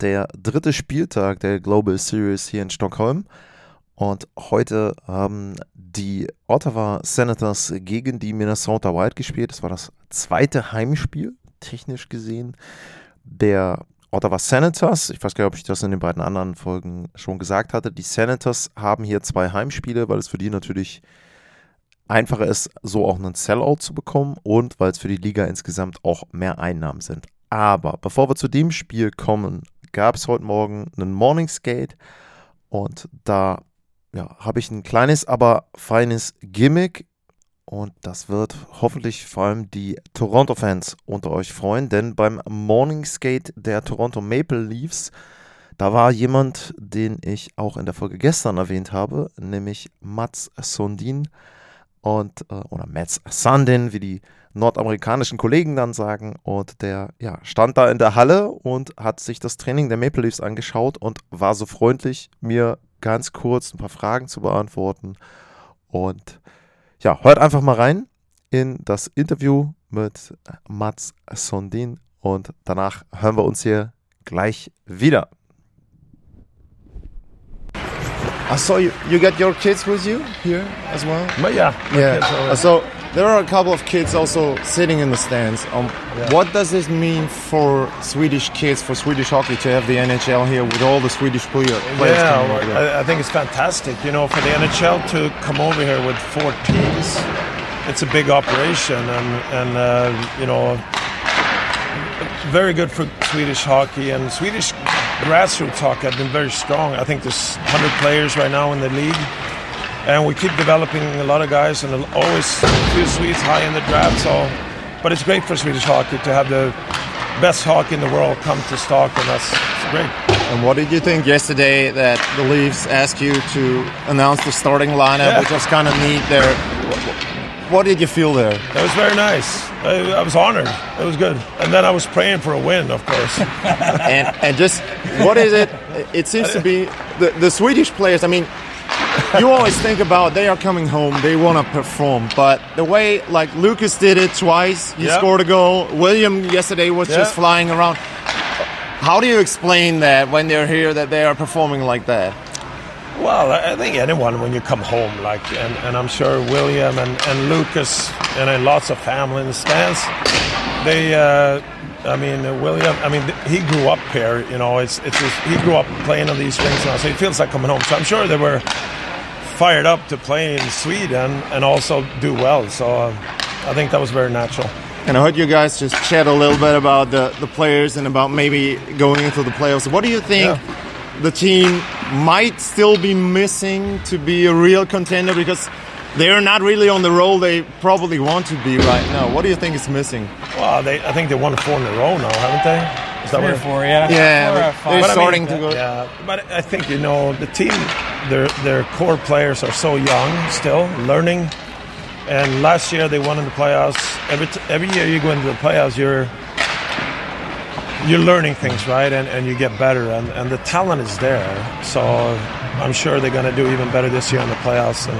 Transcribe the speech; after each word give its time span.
Der 0.00 0.28
dritte 0.36 0.74
Spieltag 0.74 1.40
der 1.40 1.58
Global 1.58 1.96
Series 1.96 2.48
hier 2.48 2.60
in 2.60 2.68
Stockholm. 2.68 3.24
Und 3.94 4.28
heute 4.38 4.94
haben 5.06 5.56
die 5.72 6.28
Ottawa 6.46 7.00
Senators 7.02 7.72
gegen 7.76 8.18
die 8.18 8.34
Minnesota 8.34 8.92
Wild 8.94 9.16
gespielt. 9.16 9.52
Das 9.52 9.62
war 9.62 9.70
das 9.70 9.90
zweite 10.10 10.72
Heimspiel, 10.72 11.32
technisch 11.60 12.10
gesehen, 12.10 12.58
der 13.24 13.86
Ottawa 14.10 14.38
Senators. 14.38 15.08
Ich 15.08 15.22
weiß 15.22 15.34
gar 15.34 15.44
nicht, 15.44 15.54
ob 15.54 15.56
ich 15.56 15.62
das 15.62 15.82
in 15.82 15.92
den 15.92 16.00
beiden 16.00 16.20
anderen 16.20 16.56
Folgen 16.56 17.08
schon 17.14 17.38
gesagt 17.38 17.72
hatte. 17.72 17.90
Die 17.90 18.02
Senators 18.02 18.70
haben 18.76 19.02
hier 19.02 19.22
zwei 19.22 19.48
Heimspiele, 19.48 20.10
weil 20.10 20.18
es 20.18 20.28
für 20.28 20.38
die 20.38 20.50
natürlich 20.50 21.00
einfacher 22.06 22.46
ist, 22.46 22.70
so 22.82 23.06
auch 23.06 23.18
einen 23.18 23.34
Sellout 23.34 23.76
zu 23.76 23.94
bekommen 23.94 24.36
und 24.42 24.78
weil 24.78 24.90
es 24.90 24.98
für 24.98 25.08
die 25.08 25.16
Liga 25.16 25.46
insgesamt 25.46 26.04
auch 26.04 26.24
mehr 26.32 26.58
Einnahmen 26.58 27.00
sind. 27.00 27.26
Aber 27.48 27.98
bevor 28.00 28.28
wir 28.28 28.34
zu 28.34 28.48
dem 28.48 28.70
Spiel 28.70 29.10
kommen, 29.10 29.62
gab 29.96 30.16
es 30.16 30.28
heute 30.28 30.44
Morgen 30.44 30.90
einen 30.98 31.14
Morning 31.14 31.48
Skate 31.48 31.96
und 32.68 33.08
da 33.24 33.62
ja, 34.14 34.36
habe 34.38 34.58
ich 34.58 34.70
ein 34.70 34.82
kleines, 34.82 35.24
aber 35.24 35.70
feines 35.74 36.34
Gimmick 36.42 37.06
und 37.64 37.94
das 38.02 38.28
wird 38.28 38.54
hoffentlich 38.82 39.24
vor 39.24 39.44
allem 39.44 39.70
die 39.70 39.98
Toronto-Fans 40.12 40.98
unter 41.06 41.30
euch 41.30 41.50
freuen, 41.50 41.88
denn 41.88 42.14
beim 42.14 42.42
Morning 42.46 43.06
Skate 43.06 43.54
der 43.56 43.82
Toronto 43.84 44.20
Maple 44.20 44.64
Leafs, 44.64 45.12
da 45.78 45.94
war 45.94 46.10
jemand, 46.10 46.74
den 46.76 47.16
ich 47.24 47.48
auch 47.56 47.78
in 47.78 47.86
der 47.86 47.94
Folge 47.94 48.18
gestern 48.18 48.58
erwähnt 48.58 48.92
habe, 48.92 49.30
nämlich 49.38 49.90
Mats 50.00 50.50
Sondin 50.60 51.26
und 52.06 52.42
äh, 52.52 52.54
oder 52.70 52.86
Mats 52.86 53.20
Sundin, 53.28 53.92
wie 53.92 53.98
die 53.98 54.20
nordamerikanischen 54.54 55.38
Kollegen 55.38 55.74
dann 55.74 55.92
sagen. 55.92 56.36
Und 56.44 56.80
der 56.80 57.08
ja, 57.18 57.40
stand 57.42 57.76
da 57.76 57.90
in 57.90 57.98
der 57.98 58.14
Halle 58.14 58.48
und 58.48 58.92
hat 58.96 59.18
sich 59.18 59.40
das 59.40 59.56
Training 59.56 59.88
der 59.88 59.98
Maple 59.98 60.22
Leafs 60.22 60.40
angeschaut 60.40 60.98
und 60.98 61.18
war 61.30 61.56
so 61.56 61.66
freundlich, 61.66 62.30
mir 62.40 62.78
ganz 63.00 63.32
kurz 63.32 63.74
ein 63.74 63.78
paar 63.78 63.88
Fragen 63.88 64.28
zu 64.28 64.40
beantworten. 64.40 65.14
Und 65.88 66.40
ja, 67.00 67.18
hört 67.24 67.38
einfach 67.38 67.60
mal 67.60 67.74
rein 67.74 68.06
in 68.50 68.78
das 68.84 69.08
Interview 69.08 69.72
mit 69.90 70.32
Mats 70.68 71.12
Sondin 71.34 71.98
und 72.20 72.50
danach 72.62 73.02
hören 73.12 73.36
wir 73.36 73.44
uns 73.44 73.64
hier 73.64 73.92
gleich 74.24 74.70
wieder. 74.84 75.28
I 78.48 78.56
saw 78.56 78.76
you. 78.76 78.92
You 79.08 79.18
got 79.18 79.38
your 79.40 79.54
kids 79.54 79.86
with 79.86 80.06
you 80.06 80.22
here 80.42 80.64
as 80.86 81.04
well. 81.04 81.26
But 81.42 81.54
yeah, 81.54 81.74
Yeah. 81.94 82.54
So 82.54 82.84
there 83.14 83.26
are 83.26 83.40
a 83.40 83.46
couple 83.46 83.72
of 83.72 83.84
kids 83.86 84.14
also 84.14 84.56
sitting 84.62 85.00
in 85.00 85.10
the 85.10 85.16
stands. 85.16 85.66
Um, 85.72 85.86
Yeah. 86.16 86.32
What 86.32 86.52
does 86.52 86.70
this 86.70 86.88
mean 86.88 87.28
for 87.28 87.90
Swedish 88.02 88.48
kids, 88.50 88.82
for 88.82 88.94
Swedish 88.94 89.30
hockey, 89.30 89.56
to 89.56 89.68
have 89.68 89.86
the 89.86 89.96
NHL 89.96 90.46
here 90.46 90.64
with 90.64 90.80
all 90.82 91.00
the 91.00 91.10
Swedish 91.10 91.44
players 91.46 91.70
yeah, 91.70 92.34
coming 92.34 92.50
over 92.56 92.66
there? 92.66 92.96
I, 92.96 93.00
I 93.00 93.04
think 93.04 93.20
it's 93.20 93.30
fantastic. 93.30 93.96
You 94.04 94.12
know, 94.12 94.28
for 94.28 94.40
the 94.40 94.50
NHL 94.50 94.98
to 95.10 95.30
come 95.42 95.60
over 95.60 95.82
here 95.82 96.00
with 96.06 96.16
four 96.34 96.52
teams, 96.64 97.06
it's 97.88 98.02
a 98.02 98.06
big 98.06 98.30
operation, 98.30 99.02
and 99.18 99.28
and 99.58 99.70
uh, 99.76 100.38
you 100.40 100.46
know, 100.46 100.78
very 102.50 102.72
good 102.72 102.90
for 102.90 103.08
Swedish 103.30 103.62
hockey 103.64 104.10
and 104.10 104.30
Swedish 104.32 104.72
grassroots 105.24 105.78
hockey 105.78 106.06
have 106.08 106.16
been 106.16 106.28
very 106.28 106.50
strong. 106.50 106.94
I 106.94 107.04
think 107.04 107.22
there's 107.22 107.56
100 107.56 107.90
players 108.02 108.36
right 108.36 108.50
now 108.50 108.72
in 108.72 108.80
the 108.80 108.90
league, 108.90 109.16
and 110.06 110.26
we 110.26 110.34
keep 110.34 110.54
developing 110.56 111.02
a 111.20 111.24
lot 111.24 111.42
of 111.42 111.50
guys, 111.50 111.82
and 111.84 111.92
always 112.14 112.62
a 112.62 112.68
few 112.94 113.06
Swedes 113.06 113.40
high 113.42 113.62
in 113.66 113.72
the 113.74 113.80
draft. 113.88 114.20
So, 114.20 114.48
but 115.02 115.12
it's 115.12 115.22
great 115.22 115.44
for 115.44 115.56
Swedish 115.56 115.84
hockey 115.84 116.18
to 116.18 116.32
have 116.32 116.48
the 116.48 116.70
best 117.40 117.64
hockey 117.64 117.94
in 117.94 118.00
the 118.00 118.10
world 118.10 118.36
come 118.38 118.60
to 118.68 118.76
Stockholm. 118.76 119.26
That's 119.26 119.50
it's 119.52 119.90
great. 119.90 120.10
And 120.52 120.64
what 120.64 120.76
did 120.76 120.92
you 120.92 121.00
think 121.00 121.26
yesterday 121.26 121.90
that 121.90 122.18
the 122.36 122.44
Leafs 122.44 122.86
asked 122.86 123.20
you 123.20 123.34
to 123.34 123.64
announce 124.06 124.44
the 124.44 124.52
starting 124.52 124.90
lineup, 124.90 125.32
Yeah. 125.34 125.40
which 125.40 125.50
was 125.50 125.66
kind 125.66 125.88
of 125.88 125.94
neat 126.00 126.22
there? 126.28 126.54
What 127.70 127.84
did 127.84 128.00
you 128.00 128.06
feel 128.06 128.32
there? 128.32 128.52
That 128.74 128.82
was 128.82 128.92
very 128.92 129.14
nice. 129.16 129.68
I, 129.82 130.12
I 130.12 130.22
was 130.22 130.36
honored. 130.36 130.68
It 131.00 131.04
was 131.04 131.16
good. 131.16 131.36
And 131.58 131.72
then 131.72 131.84
I 131.84 131.90
was 131.90 132.06
praying 132.06 132.38
for 132.40 132.52
a 132.52 132.58
win, 132.60 132.90
of 132.90 133.04
course. 133.04 133.38
and 133.64 134.36
and 134.42 134.56
just 134.56 134.80
what 135.24 135.36
is 135.36 135.52
it? 135.52 135.68
It 136.12 136.28
seems 136.28 136.52
to 136.52 136.60
be 136.60 136.84
the 137.18 137.34
the 137.40 137.50
Swedish 137.50 137.90
players. 137.90 138.22
I 138.22 138.28
mean, 138.28 138.46
you 139.38 139.48
always 139.50 139.76
think 139.80 139.98
about 140.00 140.34
they 140.34 140.46
are 140.48 140.56
coming 140.56 140.86
home, 140.86 141.20
they 141.22 141.34
want 141.36 141.58
to 141.64 141.72
perform, 141.72 142.28
but 142.36 142.60
the 142.76 142.84
way 142.84 143.20
like 143.28 143.52
Lucas 143.56 143.98
did 143.98 144.16
it 144.16 144.32
twice, 144.34 144.92
he 144.92 145.06
Yeah. 145.06 145.18
scored 145.18 145.40
a 145.40 145.44
goal. 145.44 145.86
William 145.92 146.44
yesterday 146.44 146.90
was 146.90 147.08
just 147.08 147.34
flying 147.34 147.70
around. 147.70 147.96
How 147.96 149.20
do 149.20 149.26
you 149.26 149.38
explain 149.40 150.00
that 150.00 150.30
when 150.30 150.48
they're 150.48 150.66
here 150.66 150.94
that 150.94 151.10
they 151.10 151.24
are 151.24 151.34
performing 151.34 151.82
like 151.82 152.06
that? 152.06 152.32
Well, 153.20 153.52
I 153.52 153.76
think 153.76 153.96
anyone 153.96 154.40
when 154.40 154.52
you 154.52 154.60
come 154.60 154.80
home, 154.80 155.22
like, 155.22 155.42
and, 155.52 155.74
and 155.84 155.96
I'm 155.96 156.08
sure 156.08 156.40
William 156.40 156.98
and, 156.98 157.22
and 157.26 157.48
Lucas 157.48 158.10
and 158.36 158.48
then 158.48 158.64
lots 158.64 158.90
of 158.90 158.98
family 158.98 159.42
in 159.42 159.48
the 159.48 159.54
stands, 159.54 160.00
they, 160.84 161.14
uh, 161.14 161.60
I 162.04 162.16
mean, 162.16 162.44
uh, 162.44 162.54
William, 162.62 162.94
I 163.02 163.08
mean, 163.08 163.22
he 163.46 163.58
grew 163.70 163.88
up 163.88 163.98
here, 164.12 164.48
you 164.50 164.58
know, 164.58 164.78
it's, 164.78 164.98
it's 165.00 165.18
just, 165.18 165.36
he 165.42 165.56
grew 165.62 165.74
up 165.74 165.86
playing 166.04 166.30
on 166.30 166.38
these 166.38 166.56
things 166.56 166.84
now, 166.84 166.96
so 166.96 167.08
he 167.08 167.14
feels 167.14 167.40
like 167.40 167.50
coming 167.50 167.70
home. 167.70 167.80
So 167.82 167.96
I'm 167.96 168.04
sure 168.04 168.26
they 168.26 168.36
were 168.36 168.60
fired 169.56 169.86
up 169.86 170.06
to 170.08 170.16
play 170.16 170.54
in 170.54 170.70
Sweden 170.70 171.30
and 171.52 171.64
also 171.64 172.06
do 172.20 172.34
well. 172.34 172.68
So 172.68 172.86
uh, 172.86 173.08
I 173.64 173.74
think 173.74 173.90
that 173.90 174.00
was 174.00 174.10
very 174.10 174.30
natural. 174.30 174.68
And 175.06 175.16
I 175.16 175.22
heard 175.22 175.36
you 175.36 175.46
guys 175.46 175.78
just 175.78 175.94
chat 176.04 176.26
a 176.26 176.32
little 176.32 176.58
bit 176.58 176.74
about 176.74 177.10
the, 177.10 177.34
the 177.40 177.46
players 177.46 177.96
and 177.96 178.06
about 178.06 178.30
maybe 178.30 178.76
going 178.98 179.24
into 179.24 179.42
the 179.42 179.50
playoffs. 179.50 179.90
What 179.90 180.04
do 180.04 180.10
you 180.10 180.20
think 180.20 180.60
the 181.22 181.30
team 181.30 181.80
might 182.12 182.60
still 182.60 182.96
be 182.96 183.14
missing 183.14 184.00
to 184.04 184.18
be 184.18 184.46
a 184.46 184.54
real 184.54 184.86
contender? 184.86 185.34
Because 185.34 185.68
they're 186.16 186.40
not 186.40 186.62
really 186.62 186.88
on 186.88 187.02
the 187.02 187.10
roll 187.10 187.38
they 187.38 187.62
probably 187.80 188.18
want 188.18 188.46
to 188.46 188.54
be 188.64 188.78
right 188.78 189.06
now. 189.12 189.32
What 189.34 189.42
do 189.42 189.48
you 189.48 189.56
think 189.56 189.74
is 189.74 189.88
missing? 189.88 190.28
Well, 190.56 190.82
they, 190.82 191.04
I 191.04 191.12
think 191.12 191.28
they 191.28 191.34
won 191.34 191.56
four 191.56 191.76
in 191.76 191.82
a 191.86 191.90
row 191.92 192.16
now, 192.16 192.32
haven't 192.38 192.64
they? 192.64 193.24
Is 193.24 193.32
that 193.32 193.40
Three 193.40 193.50
or 193.50 193.56
four, 193.56 193.84
yeah. 193.84 194.08
Yeah, 194.08 194.52
Four 194.52 194.60
but 194.62 194.74
five. 194.74 194.92
they're 194.92 195.00
But 195.00 195.10
I 195.10 195.14
mean, 195.14 195.14
starting 195.14 195.46
to 195.48 195.58
go. 195.58 195.70
Yeah, 195.72 196.08
but 196.26 196.46
I 196.50 196.60
think 196.60 196.88
you 196.88 196.98
know 196.98 197.32
the 197.34 197.46
team, 197.48 197.72
their 198.30 198.46
their 198.62 198.84
core 198.96 199.16
players 199.18 199.62
are 199.64 199.72
so 199.72 199.96
young 199.96 200.50
still, 200.50 200.86
learning. 201.06 201.48
And 202.28 202.62
last 202.62 202.92
year 202.92 203.08
they 203.08 203.18
won 203.18 203.38
in 203.38 203.44
the 203.44 203.50
playoffs. 203.52 203.98
Every 204.30 204.46
t- 204.46 204.60
every 204.68 204.88
year 204.90 205.06
you 205.06 205.20
go 205.20 205.30
into 205.32 205.46
the 205.46 205.54
playoffs, 205.54 205.96
you're 205.96 206.28
you're 208.06 208.20
learning 208.24 208.54
things, 208.56 208.86
right? 208.86 209.12
And 209.12 209.28
and 209.28 209.46
you 209.46 209.56
get 209.58 209.76
better, 209.78 210.10
and 210.12 210.28
and 210.30 210.50
the 210.50 210.58
talent 210.58 211.00
is 211.02 211.16
there. 211.18 211.46
So 211.82 212.00
I'm 212.82 212.92
sure 212.92 213.20
they're 213.20 213.30
going 213.32 213.50
to 213.50 213.56
do 213.56 213.66
even 213.72 213.90
better 213.90 214.08
this 214.10 214.30
year 214.32 214.40
in 214.42 214.48
the 214.48 214.56
playoffs. 214.62 215.08
And 215.08 215.18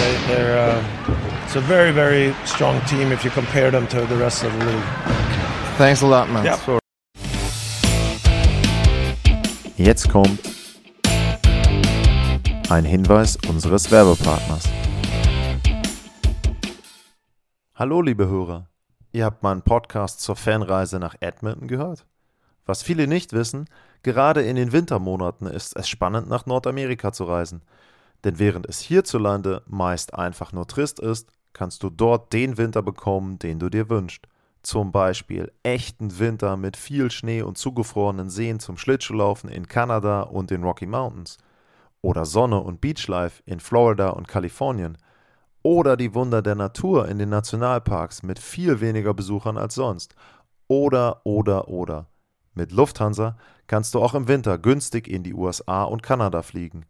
they, 0.00 0.34
they're 0.34 0.58
uh, 0.58 1.44
it's 1.44 1.56
a 1.56 1.60
very 1.60 1.92
very 1.92 2.34
strong 2.44 2.80
team 2.86 3.12
if 3.12 3.24
you 3.24 3.30
compare 3.30 3.70
them 3.70 3.86
to 3.88 4.00
the 4.06 4.16
rest 4.16 4.42
of 4.44 4.52
the 4.58 4.64
league. 4.66 4.84
Thanks 5.78 6.02
a 6.02 6.06
lot, 6.06 6.28
man. 6.30 6.44
For- 6.58 6.80
Jetzt 9.78 10.08
kommt 10.08 10.40
ein 12.70 12.84
Hinweis 12.84 13.36
unseres 13.48 13.90
Werbepartners. 13.90 14.64
Hallo 17.74 18.00
liebe 18.00 18.26
Hörer, 18.26 18.66
ihr 19.16 19.24
habt 19.24 19.42
meinen 19.42 19.62
Podcast 19.62 20.20
zur 20.20 20.36
Fanreise 20.36 20.98
nach 20.98 21.14
Edmonton 21.20 21.68
gehört? 21.68 22.04
Was 22.66 22.82
viele 22.82 23.06
nicht 23.06 23.32
wissen, 23.32 23.66
gerade 24.02 24.42
in 24.42 24.56
den 24.56 24.72
Wintermonaten 24.72 25.46
ist 25.46 25.74
es 25.74 25.88
spannend 25.88 26.28
nach 26.28 26.44
Nordamerika 26.44 27.12
zu 27.12 27.24
reisen. 27.24 27.62
Denn 28.24 28.38
während 28.38 28.66
es 28.66 28.80
hierzulande 28.80 29.62
meist 29.66 30.12
einfach 30.12 30.52
nur 30.52 30.66
trist 30.66 31.00
ist, 31.00 31.30
kannst 31.54 31.82
du 31.82 31.88
dort 31.88 32.34
den 32.34 32.58
Winter 32.58 32.82
bekommen, 32.82 33.38
den 33.38 33.58
du 33.58 33.70
dir 33.70 33.88
wünschst. 33.88 34.26
Zum 34.62 34.92
Beispiel 34.92 35.50
echten 35.62 36.18
Winter 36.18 36.58
mit 36.58 36.76
viel 36.76 37.10
Schnee 37.10 37.40
und 37.40 37.56
zugefrorenen 37.56 38.28
Seen 38.28 38.60
zum 38.60 38.76
Schlittschuhlaufen 38.76 39.48
in 39.48 39.66
Kanada 39.66 40.22
und 40.22 40.50
den 40.50 40.62
Rocky 40.62 40.86
Mountains. 40.86 41.38
Oder 42.02 42.26
Sonne 42.26 42.60
und 42.60 42.82
Beachlife 42.82 43.42
in 43.46 43.60
Florida 43.60 44.10
und 44.10 44.28
Kalifornien. 44.28 44.98
Oder 45.66 45.96
die 45.96 46.14
Wunder 46.14 46.42
der 46.42 46.54
Natur 46.54 47.08
in 47.08 47.18
den 47.18 47.28
Nationalparks 47.28 48.22
mit 48.22 48.38
viel 48.38 48.80
weniger 48.80 49.14
Besuchern 49.14 49.58
als 49.58 49.74
sonst. 49.74 50.14
Oder, 50.68 51.22
oder, 51.24 51.66
oder. 51.66 52.06
Mit 52.54 52.70
Lufthansa 52.70 53.36
kannst 53.66 53.92
du 53.92 54.00
auch 54.00 54.14
im 54.14 54.28
Winter 54.28 54.58
günstig 54.58 55.08
in 55.08 55.24
die 55.24 55.34
USA 55.34 55.82
und 55.82 56.04
Kanada 56.04 56.42
fliegen. 56.42 56.86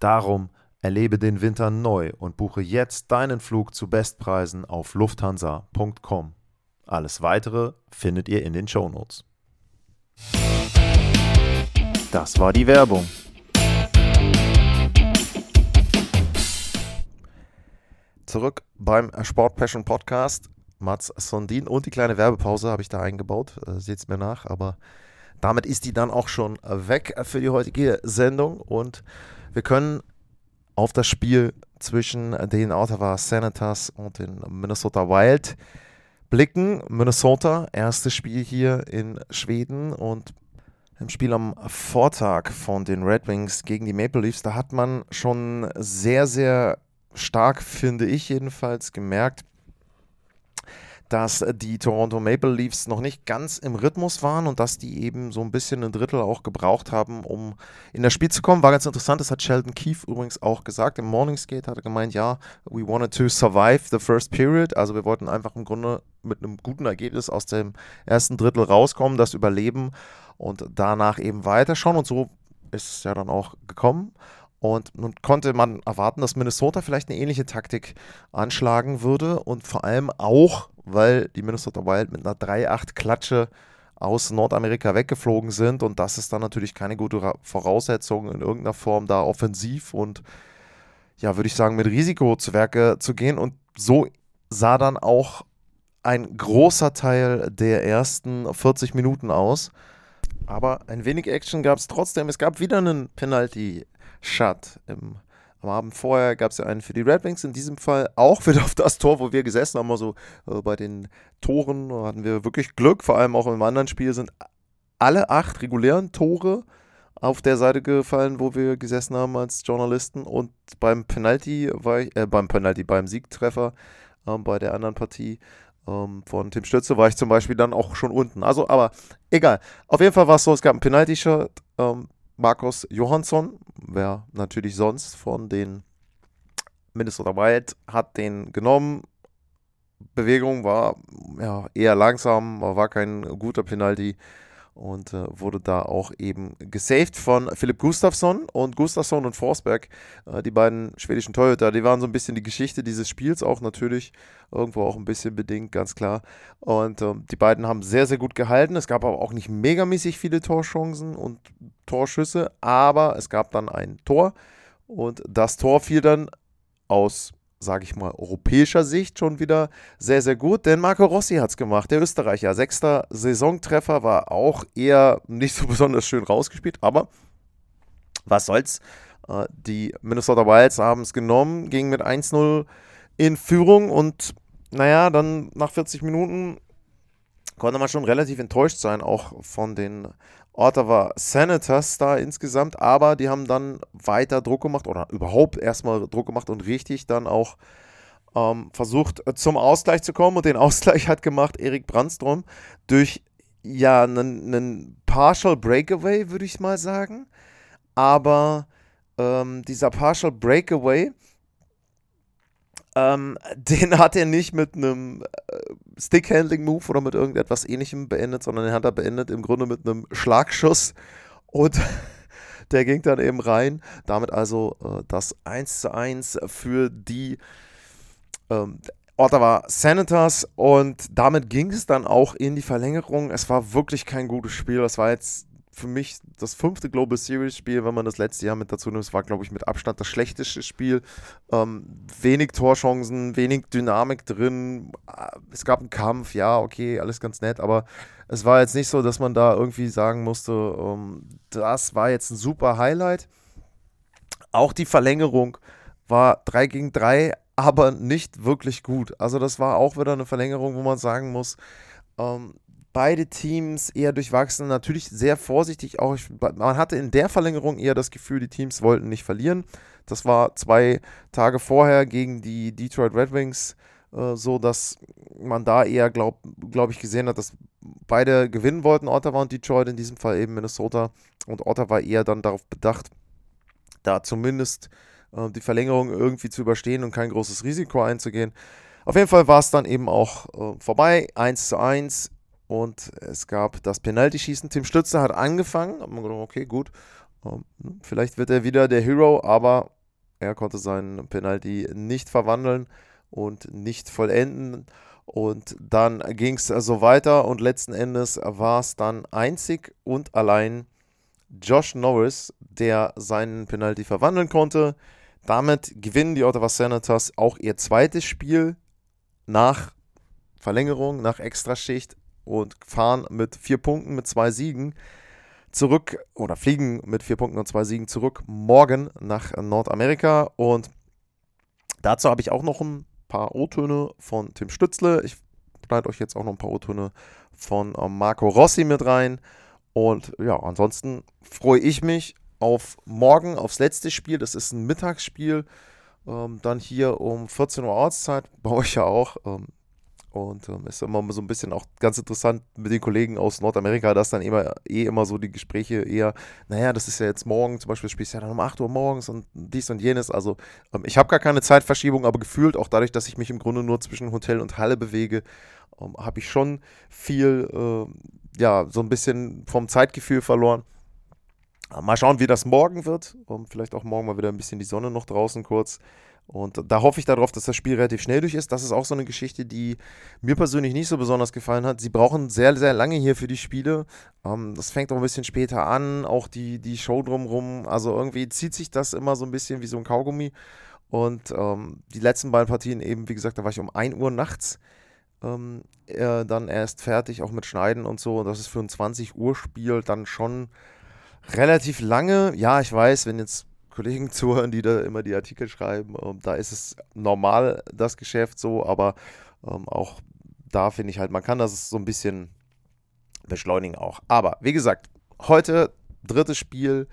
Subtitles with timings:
[0.00, 0.50] Darum
[0.80, 6.34] erlebe den Winter neu und buche jetzt deinen Flug zu Bestpreisen auf lufthansa.com.
[6.84, 9.24] Alles weitere findet ihr in den Shownotes.
[12.10, 13.06] Das war die Werbung.
[18.26, 20.50] Zurück beim Sport Passion Podcast.
[20.78, 23.54] Mats Sondin und die kleine Werbepause habe ich da eingebaut.
[23.66, 24.76] Äh, Seht es mir nach, aber
[25.40, 29.04] damit ist die dann auch schon weg für die heutige Sendung und
[29.52, 30.00] wir können
[30.74, 35.56] auf das Spiel zwischen den Ottawa Senators und den Minnesota Wild
[36.28, 36.82] blicken.
[36.88, 40.34] Minnesota, erstes Spiel hier in Schweden und
[40.98, 45.04] im Spiel am Vortag von den Red Wings gegen die Maple Leafs, da hat man
[45.10, 46.78] schon sehr, sehr
[47.16, 49.44] stark, finde ich jedenfalls, gemerkt,
[51.08, 55.30] dass die Toronto Maple Leafs noch nicht ganz im Rhythmus waren und dass die eben
[55.30, 57.54] so ein bisschen ein Drittel auch gebraucht haben, um
[57.92, 58.62] in das Spiel zu kommen.
[58.62, 60.98] War ganz interessant, das hat Sheldon Keefe übrigens auch gesagt.
[60.98, 64.76] Im Morningsgate hat er gemeint, ja, we wanted to survive the first period.
[64.76, 67.74] Also wir wollten einfach im Grunde mit einem guten Ergebnis aus dem
[68.04, 69.92] ersten Drittel rauskommen, das überleben
[70.38, 71.96] und danach eben weiterschauen.
[71.96, 72.30] Und so
[72.72, 74.12] ist es ja dann auch gekommen.
[74.74, 77.94] Und nun konnte man erwarten, dass Minnesota vielleicht eine ähnliche Taktik
[78.32, 83.48] anschlagen würde und vor allem auch, weil die Minnesota Wild mit einer 3-8-Klatsche
[83.96, 89.06] aus Nordamerika weggeflogen sind und das ist dann natürlich keine gute Voraussetzung in irgendeiner Form
[89.06, 90.22] da offensiv und
[91.18, 94.06] ja, würde ich sagen, mit Risiko zu Werke zu gehen und so
[94.50, 95.42] sah dann auch
[96.02, 99.72] ein großer Teil der ersten 40 Minuten aus.
[100.46, 102.28] Aber ein wenig Action gab es trotzdem.
[102.28, 103.08] Es gab wieder einen
[104.26, 105.16] Penalty-Shot im
[105.62, 108.46] am Abend vorher gab es ja einen für die Red Wings, in diesem Fall auch
[108.46, 109.90] wieder auf das Tor, wo wir gesessen haben.
[109.90, 110.14] Also
[110.46, 111.08] äh, bei den
[111.40, 114.30] Toren hatten wir wirklich Glück, vor allem auch im anderen Spiel sind
[114.98, 116.62] alle acht regulären Tore
[117.14, 120.22] auf der Seite gefallen, wo wir gesessen haben als Journalisten.
[120.22, 123.72] Und beim Penalty war ich, äh, beim Penalty, beim Siegtreffer
[124.26, 125.40] äh, bei der anderen Partie
[125.88, 128.42] ähm, von Tim Stütze war ich zum Beispiel dann auch schon unten.
[128.42, 128.90] Also, aber
[129.30, 129.58] egal.
[129.88, 131.50] Auf jeden Fall war es so, es gab ein Penalty-Shirt.
[131.78, 135.82] Ähm, Markus Johansson, wer natürlich sonst von den
[136.92, 139.02] Minnesota Wild, hat den genommen.
[140.14, 140.96] Bewegung war
[141.38, 144.16] ja, eher langsam, war kein guter Penalty
[144.76, 149.88] und äh, wurde da auch eben gesaved von Philipp Gustafsson und Gustafsson und Forsberg,
[150.26, 153.60] äh, die beiden schwedischen Torhüter, die waren so ein bisschen die Geschichte dieses Spiels auch
[153.60, 154.12] natürlich,
[154.52, 156.22] irgendwo auch ein bisschen bedingt, ganz klar.
[156.60, 158.76] Und äh, die beiden haben sehr, sehr gut gehalten.
[158.76, 161.40] Es gab aber auch nicht megamäßig viele Torchancen und
[161.86, 164.34] Torschüsse, aber es gab dann ein Tor
[164.86, 166.28] und das Tor fiel dann
[166.88, 171.50] aus sage ich mal, europäischer Sicht schon wieder sehr, sehr gut, denn Marco Rossi hat
[171.50, 172.54] es gemacht, der Österreicher.
[172.54, 177.08] Sechster Saisontreffer war auch eher nicht so besonders schön rausgespielt, aber
[178.24, 178.80] was soll's.
[179.28, 182.66] Äh, die Minnesota Wilds haben es genommen, gingen mit 1-0
[183.16, 184.34] in Führung und
[184.70, 186.58] naja, dann nach 40 Minuten
[187.58, 190.08] konnte man schon relativ enttäuscht sein, auch von den
[190.56, 196.26] Ottawa Senators da insgesamt, aber die haben dann weiter Druck gemacht oder überhaupt erstmal Druck
[196.26, 197.56] gemacht und richtig dann auch
[198.34, 200.36] ähm, versucht äh, zum Ausgleich zu kommen.
[200.36, 202.44] Und den Ausgleich hat gemacht Erik Brandstrom
[202.86, 203.22] durch
[203.62, 207.26] ja einen Partial Breakaway, würde ich mal sagen,
[207.94, 208.68] aber
[209.18, 211.10] ähm, dieser Partial Breakaway
[212.96, 215.58] ähm, den hat er nicht mit einem äh,
[216.00, 220.06] Stick-Handling-Move oder mit irgendetwas ähnlichem beendet, sondern den hat er beendet im Grunde mit einem
[220.10, 220.94] Schlagschuss
[221.46, 221.78] und
[222.72, 223.82] der ging dann eben rein.
[224.06, 227.38] Damit also äh, das 1 zu 1 für die
[228.50, 228.80] ähm,
[229.18, 233.30] Ottawa Senators und damit ging es dann auch in die Verlängerung.
[233.30, 234.80] Es war wirklich kein gutes Spiel.
[234.80, 235.45] Es war jetzt
[235.76, 239.12] für mich das fünfte Global Series Spiel, wenn man das letzte Jahr mit dazu nimmt.
[239.12, 241.02] War, glaube ich, mit Abstand das schlechteste Spiel.
[241.52, 244.90] Ähm, wenig Torchancen, wenig Dynamik drin.
[245.50, 247.84] Es gab einen Kampf, ja, okay, alles ganz nett, aber
[248.26, 252.30] es war jetzt nicht so, dass man da irgendwie sagen musste, ähm, das war jetzt
[252.30, 253.28] ein super Highlight.
[254.52, 255.58] Auch die Verlängerung
[256.08, 259.20] war 3 gegen 3, aber nicht wirklich gut.
[259.20, 261.58] Also das war auch wieder eine Verlängerung, wo man sagen muss,
[262.16, 262.54] ähm,
[262.96, 264.68] beide Teams eher durchwachsen.
[264.68, 266.16] Natürlich sehr vorsichtig auch.
[266.54, 269.64] Man hatte in der Verlängerung eher das Gefühl, die Teams wollten nicht verlieren.
[270.06, 273.76] Das war zwei Tage vorher gegen die Detroit Red Wings
[274.14, 274.96] äh, so, dass
[275.38, 276.38] man da eher, glaube
[276.70, 277.52] glaub ich, gesehen hat, dass
[278.06, 281.10] beide gewinnen wollten, Ottawa und Detroit, in diesem Fall eben Minnesota.
[281.46, 283.10] Und Ottawa eher dann darauf bedacht,
[284.04, 284.88] da zumindest
[285.32, 288.54] äh, die Verlängerung irgendwie zu überstehen und kein großes Risiko einzugehen.
[289.04, 292.30] Auf jeden Fall war es dann eben auch äh, vorbei, 1 zu 1
[292.68, 294.70] und es gab das Penalty-Schießen.
[294.70, 296.90] Tim Stützer hat angefangen, hat man gedacht, okay, gut,
[297.44, 297.64] ähm,
[298.02, 299.90] vielleicht wird er wieder der Hero, aber
[300.38, 302.88] er konnte seinen Penalty nicht verwandeln
[303.30, 304.86] und nicht vollenden.
[305.24, 310.86] Und dann ging es so weiter und letzten Endes war es dann einzig und allein
[311.62, 314.94] Josh Norris, der seinen Penalty verwandeln konnte.
[315.44, 318.76] Damit gewinnen die Ottawa Senators auch ihr zweites Spiel
[319.46, 319.92] nach
[320.58, 324.94] Verlängerung, nach Extraschicht und fahren mit vier Punkten, mit zwei Siegen
[325.72, 330.50] zurück oder fliegen mit vier Punkten und zwei Siegen zurück morgen nach Nordamerika.
[330.56, 330.90] Und
[332.00, 335.22] dazu habe ich auch noch ein paar O-Töne von Tim Stützle.
[335.22, 335.36] Ich
[335.84, 337.12] schneide euch jetzt auch noch ein paar O-Töne
[337.52, 339.40] von ähm, Marco Rossi mit rein.
[339.92, 344.38] Und ja, ansonsten freue ich mich auf morgen, aufs letzte Spiel.
[344.38, 345.64] Das ist ein Mittagsspiel.
[346.26, 349.36] Ähm, dann hier um 14 Uhr Ortszeit, bei euch ja auch.
[349.44, 349.66] Ähm,
[350.36, 354.14] und ähm, ist immer so ein bisschen auch ganz interessant mit den Kollegen aus Nordamerika,
[354.14, 356.34] dass dann immer eh immer so die Gespräche eher,
[356.68, 358.88] naja, das ist ja jetzt morgen, zum Beispiel spielst du ja dann um 8 Uhr
[358.88, 360.30] morgens und dies und jenes.
[360.30, 360.56] Also
[360.92, 363.82] ähm, ich habe gar keine Zeitverschiebung, aber gefühlt auch dadurch, dass ich mich im Grunde
[363.82, 365.42] nur zwischen Hotel und Halle bewege,
[366.00, 370.84] ähm, habe ich schon viel, äh, ja, so ein bisschen vom Zeitgefühl verloren.
[372.02, 373.36] Mal schauen, wie das morgen wird.
[373.46, 376.00] Um, vielleicht auch morgen mal wieder ein bisschen die Sonne noch draußen kurz.
[376.46, 378.70] Und da hoffe ich darauf, dass das Spiel relativ schnell durch ist.
[378.70, 379.96] Das ist auch so eine Geschichte, die
[380.40, 382.00] mir persönlich nicht so besonders gefallen hat.
[382.00, 384.06] Sie brauchen sehr, sehr lange hier für die Spiele.
[384.44, 387.88] Ähm, das fängt auch ein bisschen später an, auch die, die Show drumherum.
[387.88, 390.52] Also irgendwie zieht sich das immer so ein bisschen wie so ein Kaugummi.
[391.08, 394.30] Und ähm, die letzten beiden Partien eben, wie gesagt, da war ich um 1 Uhr
[394.30, 394.78] nachts
[395.42, 398.38] ähm, äh, dann erst fertig, auch mit Schneiden und so.
[398.38, 400.68] Und das ist für ein 20 Uhr Spiel dann schon
[401.50, 402.52] relativ lange.
[402.54, 406.14] Ja, ich weiß, wenn jetzt Kollegen zuhören, die da immer die Artikel schreiben.
[406.22, 409.14] Ähm, da ist es normal, das Geschäft so, aber
[409.66, 410.20] ähm, auch
[410.70, 412.50] da finde ich halt, man kann das so ein bisschen
[413.48, 414.20] beschleunigen auch.
[414.28, 415.08] Aber wie gesagt,
[415.40, 417.08] heute drittes Spiel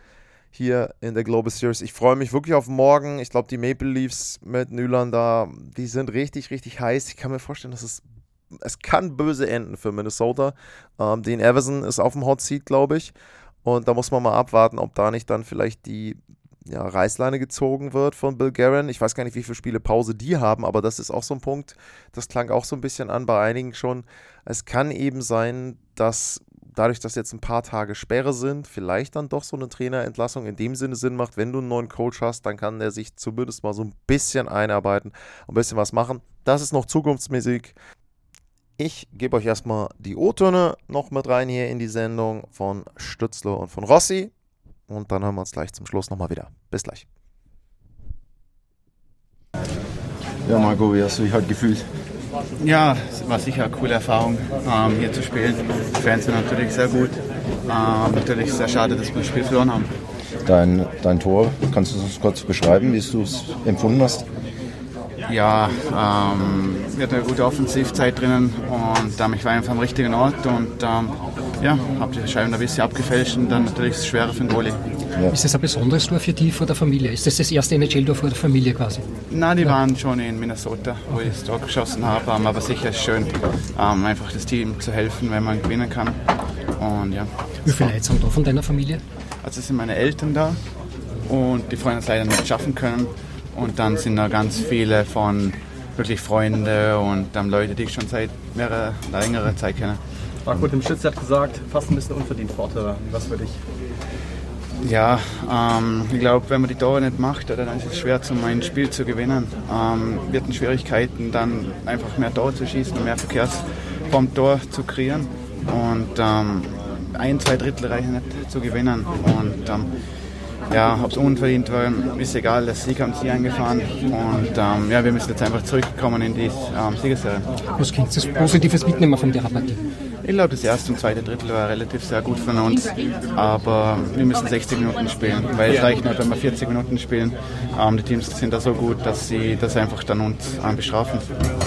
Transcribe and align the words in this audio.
hier 0.49 0.93
in 1.01 1.15
der 1.15 1.23
Global 1.23 1.49
Series. 1.49 1.81
Ich 1.81 1.93
freue 1.93 2.15
mich 2.15 2.33
wirklich 2.33 2.53
auf 2.53 2.67
morgen. 2.67 3.19
Ich 3.19 3.29
glaube, 3.29 3.47
die 3.47 3.57
Maple 3.57 3.89
Leafs 3.89 4.39
mit 4.43 4.71
Nylander, 4.71 5.51
die 5.77 5.87
sind 5.87 6.13
richtig, 6.13 6.51
richtig 6.51 6.79
heiß. 6.79 7.07
Ich 7.07 7.17
kann 7.17 7.31
mir 7.31 7.39
vorstellen, 7.39 7.71
dass 7.71 7.81
es 7.81 8.03
es 8.61 8.77
kann 8.79 9.17
böse 9.17 9.49
enden 9.49 9.77
für 9.77 9.91
Minnesota. 9.91 10.53
Ähm, 10.99 11.23
Dean 11.23 11.39
Everson 11.39 11.83
ist 11.83 11.99
auf 11.99 12.13
dem 12.13 12.25
Hot 12.25 12.41
Seat, 12.41 12.65
glaube 12.65 12.97
ich. 12.97 13.13
Und 13.63 13.87
da 13.87 13.93
muss 13.93 14.11
man 14.11 14.21
mal 14.21 14.37
abwarten, 14.37 14.77
ob 14.77 14.93
da 14.93 15.09
nicht 15.09 15.29
dann 15.29 15.43
vielleicht 15.43 15.85
die 15.85 16.17
ja, 16.65 16.81
Reißleine 16.85 17.39
gezogen 17.39 17.93
wird 17.93 18.15
von 18.15 18.37
Bill 18.37 18.51
Guerin. 18.51 18.89
Ich 18.89 19.01
weiß 19.01 19.15
gar 19.15 19.23
nicht, 19.23 19.35
wie 19.35 19.43
viele 19.43 19.55
Spiele 19.55 19.79
Pause 19.79 20.15
die 20.15 20.37
haben, 20.37 20.65
aber 20.65 20.81
das 20.81 20.99
ist 20.99 21.11
auch 21.11 21.23
so 21.23 21.33
ein 21.33 21.41
Punkt, 21.41 21.75
das 22.13 22.27
klang 22.27 22.49
auch 22.49 22.65
so 22.65 22.75
ein 22.75 22.81
bisschen 22.81 23.09
an 23.09 23.25
bei 23.25 23.41
einigen 23.43 23.73
schon. 23.73 24.05
Es 24.45 24.65
kann 24.65 24.91
eben 24.91 25.21
sein, 25.21 25.77
dass 25.95 26.41
dadurch, 26.75 26.99
dass 26.99 27.15
jetzt 27.15 27.33
ein 27.33 27.39
paar 27.39 27.63
Tage 27.63 27.95
Sperre 27.95 28.33
sind, 28.33 28.67
vielleicht 28.67 29.15
dann 29.15 29.29
doch 29.29 29.43
so 29.43 29.55
eine 29.55 29.69
Trainerentlassung 29.69 30.45
in 30.45 30.55
dem 30.55 30.75
Sinne 30.75 30.95
Sinn 30.95 31.15
macht. 31.15 31.37
Wenn 31.37 31.51
du 31.51 31.59
einen 31.59 31.67
neuen 31.67 31.89
Coach 31.89 32.21
hast, 32.21 32.45
dann 32.45 32.57
kann 32.57 32.79
der 32.79 32.91
sich 32.91 33.15
zumindest 33.15 33.63
mal 33.63 33.73
so 33.73 33.83
ein 33.83 33.93
bisschen 34.07 34.47
einarbeiten, 34.47 35.11
ein 35.47 35.53
bisschen 35.53 35.77
was 35.77 35.93
machen. 35.93 36.21
Das 36.43 36.61
ist 36.61 36.73
noch 36.73 36.85
zukunftsmäßig. 36.85 37.75
Ich 38.77 39.07
gebe 39.13 39.37
euch 39.37 39.45
erstmal 39.45 39.89
die 39.99 40.15
O-Töne 40.15 40.75
noch 40.87 41.11
mit 41.11 41.27
rein 41.27 41.47
hier 41.47 41.69
in 41.69 41.77
die 41.77 41.87
Sendung 41.87 42.47
von 42.49 42.85
Stützler 42.97 43.59
und 43.59 43.67
von 43.69 43.83
Rossi. 43.83 44.31
Und 44.87 45.11
dann 45.11 45.23
hören 45.23 45.35
wir 45.35 45.41
uns 45.41 45.51
gleich 45.51 45.71
zum 45.73 45.85
Schluss 45.85 46.09
nochmal 46.09 46.29
wieder. 46.29 46.49
Bis 46.69 46.83
gleich. 46.83 47.07
Ja, 50.49 50.59
Marco, 50.59 50.93
wie 50.93 51.01
hast 51.01 51.19
du 51.19 51.23
dich 51.23 51.33
heute 51.33 51.47
gefühlt? 51.47 51.85
Ja, 52.65 52.97
es 53.09 53.27
war 53.29 53.39
sicher 53.39 53.65
eine 53.65 53.73
coole 53.73 53.93
Erfahrung, 53.93 54.37
ähm, 54.67 54.99
hier 54.99 55.13
zu 55.13 55.21
spielen. 55.21 55.55
Die 55.95 56.01
Fans 56.01 56.25
sind 56.25 56.35
natürlich 56.35 56.71
sehr 56.71 56.87
gut. 56.87 57.09
Ähm, 57.63 58.15
natürlich 58.15 58.51
sehr 58.51 58.67
schade, 58.67 58.95
dass 58.95 59.07
wir 59.07 59.17
das 59.17 59.27
Spiel 59.27 59.43
verloren 59.43 59.71
haben. 59.71 59.85
Dein, 60.47 60.85
dein 61.01 61.19
Tor, 61.19 61.51
kannst 61.73 61.95
du 61.95 61.99
es 61.99 62.19
kurz 62.19 62.41
beschreiben, 62.41 62.91
wie 62.91 62.99
du 62.99 63.21
es 63.21 63.45
empfunden 63.65 64.01
hast? 64.01 64.25
Ja, 65.31 65.69
ähm, 65.89 66.75
wir 66.95 67.03
hatten 67.03 67.15
eine 67.15 67.23
gute 67.23 67.45
Offensivzeit 67.45 68.19
drinnen 68.19 68.53
und 68.69 69.19
ähm, 69.19 69.33
ich 69.33 69.45
war 69.45 69.53
einfach 69.53 69.71
am 69.71 69.79
richtigen 69.79 70.13
Ort 70.13 70.45
und 70.45 70.83
ähm, 70.83 71.09
ja, 71.61 71.77
habe 71.99 72.13
die 72.13 72.27
Scheiben 72.27 72.53
ein 72.53 72.59
bisschen 72.59 72.83
abgefälscht 72.83 73.37
und 73.37 73.49
dann 73.49 73.65
natürlich 73.65 73.95
das 73.95 74.07
Schwere 74.07 74.33
für 74.33 74.43
den 74.43 74.49
Goalie. 74.49 74.73
Ja. 75.21 75.29
Ist 75.29 75.43
das 75.45 75.55
ein 75.55 75.61
besonderes 75.61 76.07
Tor 76.07 76.19
für 76.19 76.33
die 76.33 76.51
vor 76.51 76.67
der 76.67 76.75
Familie? 76.75 77.11
Ist 77.11 77.25
das 77.25 77.37
das 77.37 77.51
erste 77.51 77.75
NHL-Tor 77.75 78.15
vor 78.15 78.29
der 78.29 78.37
Familie 78.37 78.73
quasi? 78.73 78.99
Nein, 79.31 79.57
die 79.57 79.63
ja. 79.63 79.69
waren 79.69 79.95
schon 79.95 80.19
in 80.19 80.39
Minnesota, 80.39 80.95
wo 81.11 81.19
ich 81.19 81.29
das 81.29 81.43
Tor 81.43 81.59
geschossen 81.59 82.05
habe, 82.05 82.31
ähm, 82.31 82.47
aber 82.47 82.61
sicher 82.61 82.89
ist 82.89 82.97
es 82.97 83.03
schön, 83.03 83.25
ähm, 83.79 84.05
einfach 84.05 84.31
das 84.31 84.45
Team 84.45 84.79
zu 84.79 84.91
helfen, 84.91 85.31
wenn 85.31 85.43
man 85.43 85.61
gewinnen 85.61 85.89
kann. 85.89 86.09
Und, 86.79 87.13
ja. 87.13 87.25
Wie 87.65 87.71
viele 87.71 87.91
Leute 87.91 88.03
sind 88.03 88.23
da 88.23 88.27
von 88.27 88.43
deiner 88.43 88.63
Familie? 88.63 88.99
Also 89.43 89.61
sind 89.61 89.75
meine 89.75 89.95
Eltern 89.95 90.33
da 90.33 90.53
und 91.29 91.71
die 91.71 91.77
Freunde 91.77 91.99
es 91.99 92.07
leider 92.07 92.25
nicht 92.25 92.47
schaffen 92.47 92.75
können. 92.75 93.07
Und 93.55 93.79
dann 93.79 93.97
sind 93.97 94.15
da 94.15 94.27
ganz 94.27 94.59
viele 94.59 95.05
von 95.05 95.53
wirklich 95.95 96.19
Freunde 96.19 96.97
und 96.97 97.35
ähm, 97.35 97.49
Leute, 97.49 97.75
die 97.75 97.83
ich 97.83 97.93
schon 97.93 98.07
seit 98.07 98.29
mehrerer, 98.55 98.93
längerer 99.11 99.55
Zeit 99.55 99.77
kenne. 99.77 99.97
Marco 100.45 100.67
dem 100.67 100.81
Schütz 100.81 101.05
hat 101.05 101.17
gesagt, 101.17 101.61
fast 101.71 101.89
ein 101.89 101.95
bisschen 101.95 102.15
unverdient 102.15 102.51
Vorteil. 102.51 102.95
Was 103.11 103.27
für 103.27 103.37
dich? 103.37 103.49
Ja, 104.89 105.19
ähm, 105.49 106.05
ich 106.11 106.19
glaube, 106.19 106.49
wenn 106.49 106.61
man 106.61 106.69
die 106.69 106.75
Tore 106.75 106.99
nicht 106.99 107.19
macht, 107.19 107.49
dann 107.49 107.77
ist 107.77 107.85
es 107.85 107.97
schwer, 107.97 108.21
zum 108.21 108.43
ein 108.43 108.61
Spiel 108.61 108.89
zu 108.89 109.05
gewinnen. 109.05 109.47
Ähm, 109.71 110.19
wir 110.31 110.41
hatten 110.41 110.51
Schwierigkeiten, 110.51 111.31
dann 111.31 111.71
einfach 111.85 112.17
mehr 112.17 112.33
Tore 112.33 112.53
zu 112.53 112.67
schießen 112.67 112.97
und 112.97 113.05
mehr 113.05 113.17
Verkehrs 113.17 113.63
vom 114.11 114.33
Tor 114.33 114.59
zu 114.71 114.83
kreieren. 114.83 115.27
Und 115.67 116.19
ähm, 116.19 116.63
ein, 117.13 117.39
zwei 117.39 117.55
Drittel 117.55 117.87
reichen 117.87 118.13
nicht 118.13 118.51
zu 118.51 118.59
gewinnen. 118.59 119.05
Und 119.05 119.69
ähm, 119.69 119.85
ja, 120.73 120.99
ob 121.03 121.11
es 121.11 121.17
unverdient 121.17 121.71
war, 121.71 121.91
ist 122.17 122.35
egal. 122.35 122.65
Der 122.65 122.75
Sieg 122.75 122.99
haben 122.99 123.13
sie 123.13 123.29
eingefahren 123.29 123.79
und 123.79 124.57
ähm, 124.57 124.91
ja, 124.91 125.03
wir 125.03 125.11
müssen 125.11 125.29
jetzt 125.29 125.41
einfach 125.41 125.63
zurückkommen 125.63 126.21
in 126.21 126.33
die 126.33 126.45
ähm, 126.45 126.97
Siegesserie. 127.01 127.41
Was 127.77 127.91
kannst 127.91 128.23
du 128.23 128.33
Positives 128.33 128.85
mitnehmen 128.85 129.17
von 129.17 129.31
der 129.31 129.41
Partie? 129.41 129.75
Ich 130.25 130.29
glaube, 130.29 130.49
das 130.49 130.63
erste 130.63 130.93
und 130.93 130.99
zweite 130.99 131.21
Drittel 131.21 131.49
war 131.49 131.67
relativ 131.67 132.01
sehr 132.03 132.21
gut 132.21 132.39
von 132.39 132.57
uns, 132.57 132.87
aber 133.35 133.97
wir 134.15 134.25
müssen 134.25 134.47
60 134.47 134.79
Minuten 134.79 135.09
spielen, 135.09 135.45
weil 135.57 135.73
es 135.73 135.83
reicht 135.83 136.05
nicht, 136.05 136.17
wenn 136.17 136.29
wir 136.29 136.37
40 136.37 136.69
Minuten 136.69 136.97
spielen. 136.97 137.33
Ähm, 137.77 137.97
die 137.97 138.03
Teams 138.03 138.39
sind 138.39 138.53
da 138.53 138.61
so 138.61 138.73
gut, 138.73 139.05
dass 139.05 139.27
sie 139.27 139.57
das 139.59 139.75
einfach 139.75 140.01
dann 140.05 140.21
uns 140.21 140.57
ähm, 140.65 140.77
bestrafen. 140.77 141.19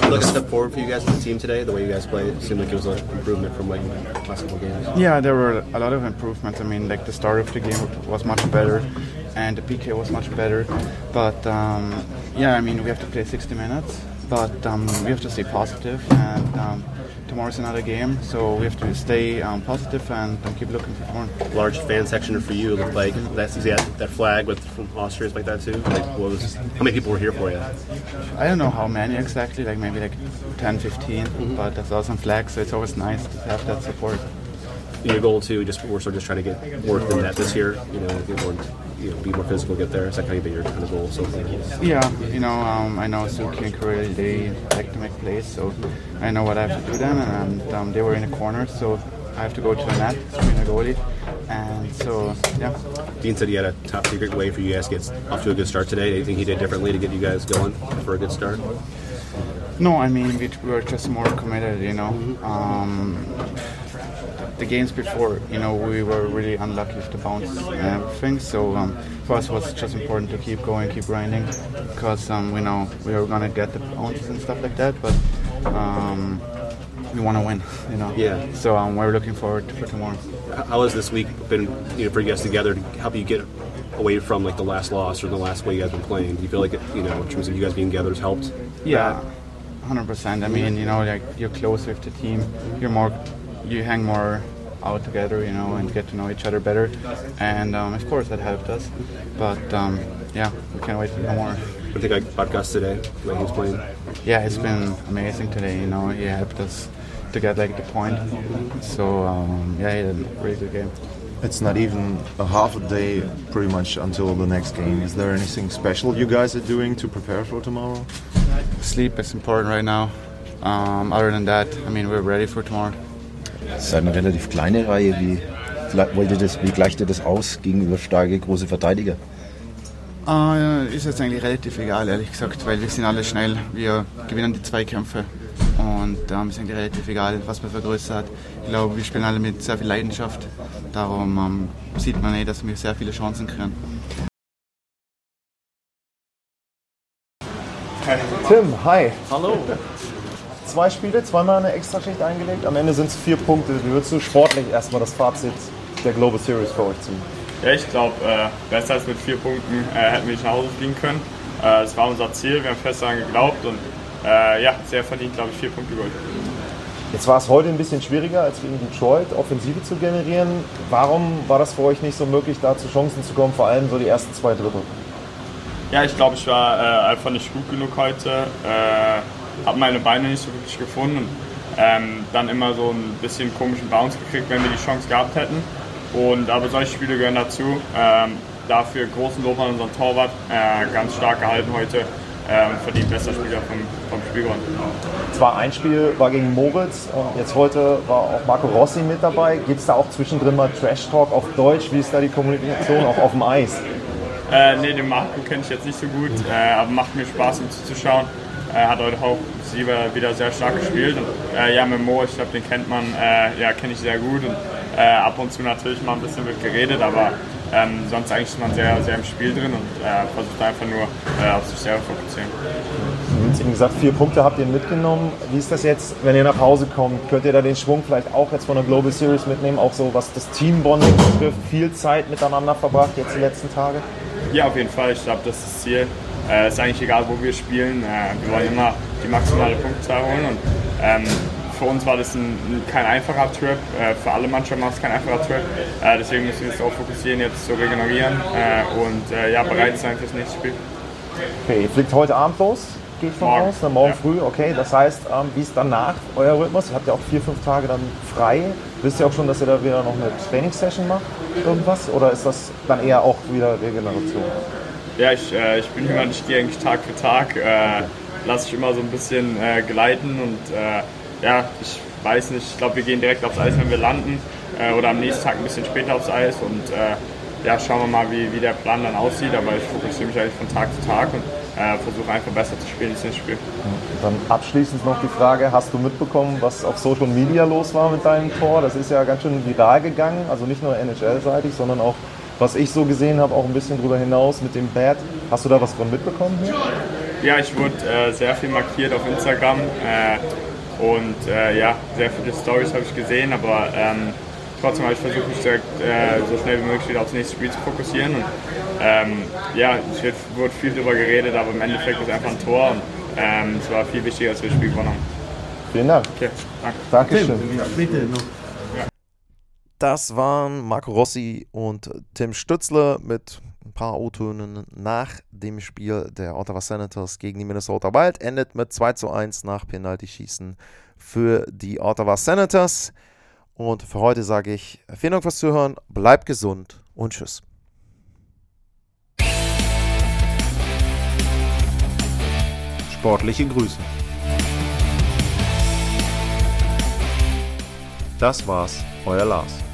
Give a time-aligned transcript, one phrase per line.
[0.08, 1.64] Look a step forward for you guys as a team today.
[1.64, 3.82] The way you guys played seemed like it was an improvement from like
[4.26, 4.86] last couple games.
[4.96, 6.60] Yeah, there were a lot of improvements.
[6.60, 8.82] I mean, like the start of the game was much better,
[9.34, 10.64] and the PK was much better.
[11.12, 11.92] But um,
[12.36, 15.44] yeah, I mean, we have to play 60 minutes, but um, we have to stay
[15.44, 16.56] positive and.
[16.56, 16.84] Um,
[17.37, 21.05] tomorrow's another game, so we have to stay um, positive and um, keep looking for
[21.12, 21.28] more.
[21.52, 22.76] Large fan section for you.
[22.76, 25.73] Looked like that's that, that flag with from Austria is like that too.
[25.73, 27.61] Like, what was how many people were here for you?
[28.38, 30.12] I don't know how many exactly, like maybe like
[30.57, 31.57] 10, 15, Mm-hmm.
[31.57, 34.19] but there's awesome flags, so it's always nice to have that support.
[35.05, 37.55] Your goal too, just we're sort of just trying to get more than that this
[37.55, 37.78] year.
[37.93, 38.55] You know, get more,
[39.06, 40.06] you know, be more physical, get there.
[40.06, 41.84] Is that kind of been your kind of goal so far?
[41.84, 45.72] Yeah, you know, um, I know Suki and Kureli, they like to make plays, so
[46.20, 48.66] I know what I have to do then, and um, they were in the corner,
[48.66, 48.94] so
[49.36, 50.96] I have to go to the net, screen the goalie,
[51.48, 52.76] and so, yeah.
[53.20, 55.50] Dean said he had a top secret way for you guys to get off to
[55.50, 56.14] a good start today.
[56.16, 57.72] Anything he did differently to get you guys going
[58.02, 58.58] for a good start?
[59.78, 62.08] No, I mean, we were just more committed, you know.
[62.42, 63.25] Um,
[64.58, 68.38] the games before, you know, we were really unlucky with the bounce and everything.
[68.38, 71.44] So um, for us, it was just important to keep going, keep grinding,
[71.92, 74.94] because um, we know we are gonna get the bounces and stuff like that.
[75.02, 75.14] But
[75.66, 76.40] um,
[77.14, 78.14] we want to win, you know.
[78.16, 78.52] Yeah.
[78.54, 80.16] So um, we're looking forward for tomorrow.
[80.56, 81.62] How- How has this week been,
[81.98, 83.44] you know, for you guys together to help you get
[83.94, 86.36] away from like the last loss or the last way you guys been playing?
[86.36, 88.18] Do you feel like it, you know, in terms of you guys being together has
[88.18, 88.52] helped?
[88.84, 89.22] Yeah,
[89.86, 90.44] hundred percent.
[90.44, 92.42] I mean, you know, like you're close with the team.
[92.80, 93.10] You're more,
[93.66, 94.42] you hang more
[94.82, 96.90] out together, you know, and get to know each other better.
[97.40, 98.90] And um, of course, that helped us.
[99.38, 99.99] But um,
[100.35, 101.50] yeah, we can't wait for more.
[101.50, 103.80] I think I podcast today when he was playing.
[104.25, 105.80] Yeah, it's been amazing today.
[105.80, 106.88] You know, he helped us
[107.32, 108.18] to get like the point.
[108.82, 110.90] So um, yeah, he had a really good game.
[111.42, 115.02] It's not even a half a day pretty much until the next game.
[115.02, 118.06] Is there anything special you guys are doing to prepare for tomorrow?
[118.80, 120.11] Sleep is important right now.
[120.62, 122.94] Um, other than that, I mean, we're ready for tomorrow.
[123.76, 125.16] Es ist eine relativ kleine Reihe.
[125.18, 125.38] Wie,
[126.14, 129.16] wollt ihr das, wie gleicht ihr das aus gegenüber starke große Verteidiger?
[130.26, 133.56] Ah, ist jetzt eigentlich relativ egal, ehrlich gesagt, weil wir sind alle schnell.
[133.73, 135.25] Wir gewinnen die Zweikämpfe
[135.78, 138.25] und ähm, ist eigentlich relativ egal, was man für Größe hat.
[138.64, 140.44] Ich glaube, wir spielen alle mit sehr viel Leidenschaft.
[140.92, 141.68] Darum ähm,
[142.00, 143.73] sieht man eh, dass wir sehr viele Chancen kriegen.
[148.49, 149.11] Tim, hi.
[149.30, 149.58] Hallo.
[150.76, 152.66] Zwei Spiele, zweimal eine Extraschicht eingelegt.
[152.66, 153.73] Am Ende sind es vier Punkte.
[153.83, 155.54] Wie würdest du sportlich erstmal das Fazit
[156.04, 157.16] der Global Series für euch ziehen?
[157.64, 160.69] Ja, ich glaube, äh, besser als mit vier Punkten äh, hätten wir nicht nach Hause
[160.76, 161.23] fliegen können.
[161.62, 163.78] Äh, das war unser Ziel, wir haben fest daran geglaubt und
[164.23, 166.12] äh, ja, sehr verdient, glaube ich, vier Punkte geholt.
[167.10, 170.62] Jetzt war es heute ein bisschen schwieriger als gegen Detroit, Offensive zu generieren.
[170.91, 173.89] Warum war das für euch nicht so möglich, da zu Chancen zu kommen, vor allem
[173.89, 174.82] so die ersten zwei Drittel?
[175.91, 179.23] Ja, ich glaube, ich war äh, einfach nicht gut genug heute, äh,
[179.64, 181.28] habe meine Beine nicht so wirklich gefunden und
[181.78, 185.62] ähm, dann immer so ein bisschen komischen Bounce gekriegt, wenn wir die Chance gehabt hätten.
[186.14, 187.80] Und aber solche Spiele gehören dazu.
[187.97, 188.32] Ähm,
[188.69, 191.99] dafür großen Lob an unseren Torwart, äh, ganz stark gehalten heute,
[192.49, 193.78] ähm, verdient bester Spieler vom,
[194.10, 194.60] vom Spiel geworden.
[195.32, 199.58] Es war ein Spiel, war gegen Moritz jetzt heute war auch Marco Rossi mit dabei.
[199.58, 201.92] Gibt es da auch zwischendrin mal Trash-Talk auf Deutsch?
[201.92, 203.80] Wie ist da die Kommunikation auch auf dem Eis?
[204.52, 207.60] Äh, nee, den Marco kenne ich jetzt nicht so gut, äh, aber macht mir Spaß,
[207.60, 208.26] ihm zuzuschauen.
[208.76, 209.39] Er hat heute auch
[209.73, 211.17] Sieber wieder sehr stark gespielt.
[211.17, 214.19] Und, äh, ja, mit Mo, ich glaube, den kennt man, äh, ja, kenne ich sehr
[214.19, 214.45] gut.
[214.45, 214.54] Und
[214.99, 217.32] äh, ab und zu natürlich mal ein bisschen wird geredet, aber
[217.73, 221.02] ähm, sonst eigentlich ist man sehr, sehr im Spiel drin und äh, versucht einfach nur
[221.43, 222.49] äh, auf sich selber fokussieren.
[223.65, 225.32] Wie gesagt, vier Punkte habt ihr mitgenommen.
[225.50, 227.28] Wie ist das jetzt, wenn ihr nach Hause kommt?
[227.30, 229.78] Könnt ihr da den Schwung vielleicht auch jetzt von der Global Series mitnehmen?
[229.78, 233.99] Auch so, was das Teambonding betrifft, viel Zeit miteinander verbracht jetzt die letzten Tage?
[234.52, 235.12] Ja, auf jeden Fall.
[235.12, 236.06] Ich glaube, das ist das Ziel.
[236.49, 238.02] Es ist eigentlich egal, wo wir spielen.
[238.04, 240.45] Äh, wir wollen immer die maximale Punktzahl holen.
[240.50, 240.59] Und
[241.02, 241.25] ähm,
[241.78, 242.56] für uns war das ein,
[242.91, 243.78] kein einfacher Trip.
[244.00, 245.61] Äh, für alle Mannschaften war es kein einfacher Trip.
[246.02, 249.99] Äh, deswegen müssen wir uns auch fokussieren, jetzt zu regenerieren äh, und äh, ja, bereit
[249.99, 250.73] sein fürs nächste Spiel.
[251.65, 252.87] Okay, ihr fliegt heute Abend los,
[253.21, 253.69] gehe ich von Morgen.
[253.69, 254.17] aus, dann morgen Ja.
[254.23, 254.41] früh.
[254.41, 256.89] Okay, das heißt, ähm, wie ist danach euer Rhythmus?
[256.91, 258.00] Ihr habt ja auch vier, fünf Tage dann
[258.35, 258.63] frei.
[259.02, 261.23] Wisst ihr auch schon, dass ihr da wieder noch eine Trainingssession macht?
[261.65, 262.09] Irgendwas?
[262.09, 264.45] Oder ist das dann eher auch wieder Regeneration?
[265.19, 268.02] Ja, ich, äh, ich bin jemand, ich gehe eigentlich Tag für Tag, äh,
[268.47, 271.02] lasse ich immer so ein bisschen äh, geleiten und äh,
[271.43, 274.39] ja, ich weiß nicht, ich glaube, wir gehen direkt aufs Eis, wenn wir landen
[274.79, 277.17] äh, oder am nächsten Tag ein bisschen später aufs Eis und äh,
[277.67, 280.55] ja, schauen wir mal, wie, wie der Plan dann aussieht, aber ich fokussiere mich eigentlich
[280.55, 281.43] von Tag zu Tag und
[282.05, 283.59] versuche einfach besser zu spielen ins nächste Spiel.
[284.23, 288.25] Dann abschließend noch die Frage, hast du mitbekommen, was auf Social Media los war mit
[288.25, 288.83] deinem Tor?
[288.83, 292.15] Das ist ja ganz schön viral gegangen, also nicht nur NHL-seitig, sondern auch,
[292.58, 295.16] was ich so gesehen habe, auch ein bisschen drüber hinaus mit dem Bad.
[295.50, 296.58] Hast du da was von mitbekommen?
[296.62, 296.75] Hier?
[297.42, 302.54] Ja, ich wurde äh, sehr viel markiert auf Instagram äh, und äh, ja, sehr viele
[302.54, 304.32] Stories habe ich gesehen, aber ähm,
[304.80, 307.71] trotzdem habe ich versucht, mich direkt äh, so schnell wie möglich wieder aufs nächste Spiel
[307.71, 308.36] zu fokussieren.
[308.36, 308.45] Und,
[309.00, 309.42] ähm,
[309.75, 312.92] ja, es wird, wurde viel darüber geredet, aber im Endeffekt ist es einfach ein Tor
[312.92, 313.02] und
[313.36, 315.36] ähm, es war viel wichtiger, als wir das Spiel gewonnen haben.
[315.92, 316.26] Vielen Dank.
[316.36, 316.49] Okay,
[316.82, 316.99] danke.
[317.10, 317.80] Dankeschön.
[317.97, 318.55] Bitte noch.
[319.99, 326.54] Das waren Marco Rossi und Tim Stützle mit ein paar O-Tönen nach dem Spiel der
[326.54, 328.43] Ottawa Senators gegen die Minnesota Wild.
[328.43, 330.76] Endet mit 2 zu 1 nach Penalty-Schießen
[331.17, 333.15] für die Ottawa Senators.
[333.73, 337.63] Und für heute sage ich vielen Dank fürs Zuhören, bleibt gesund und tschüss.
[343.13, 343.97] Sportliche Grüße.
[348.39, 349.85] Das war's, euer Lars.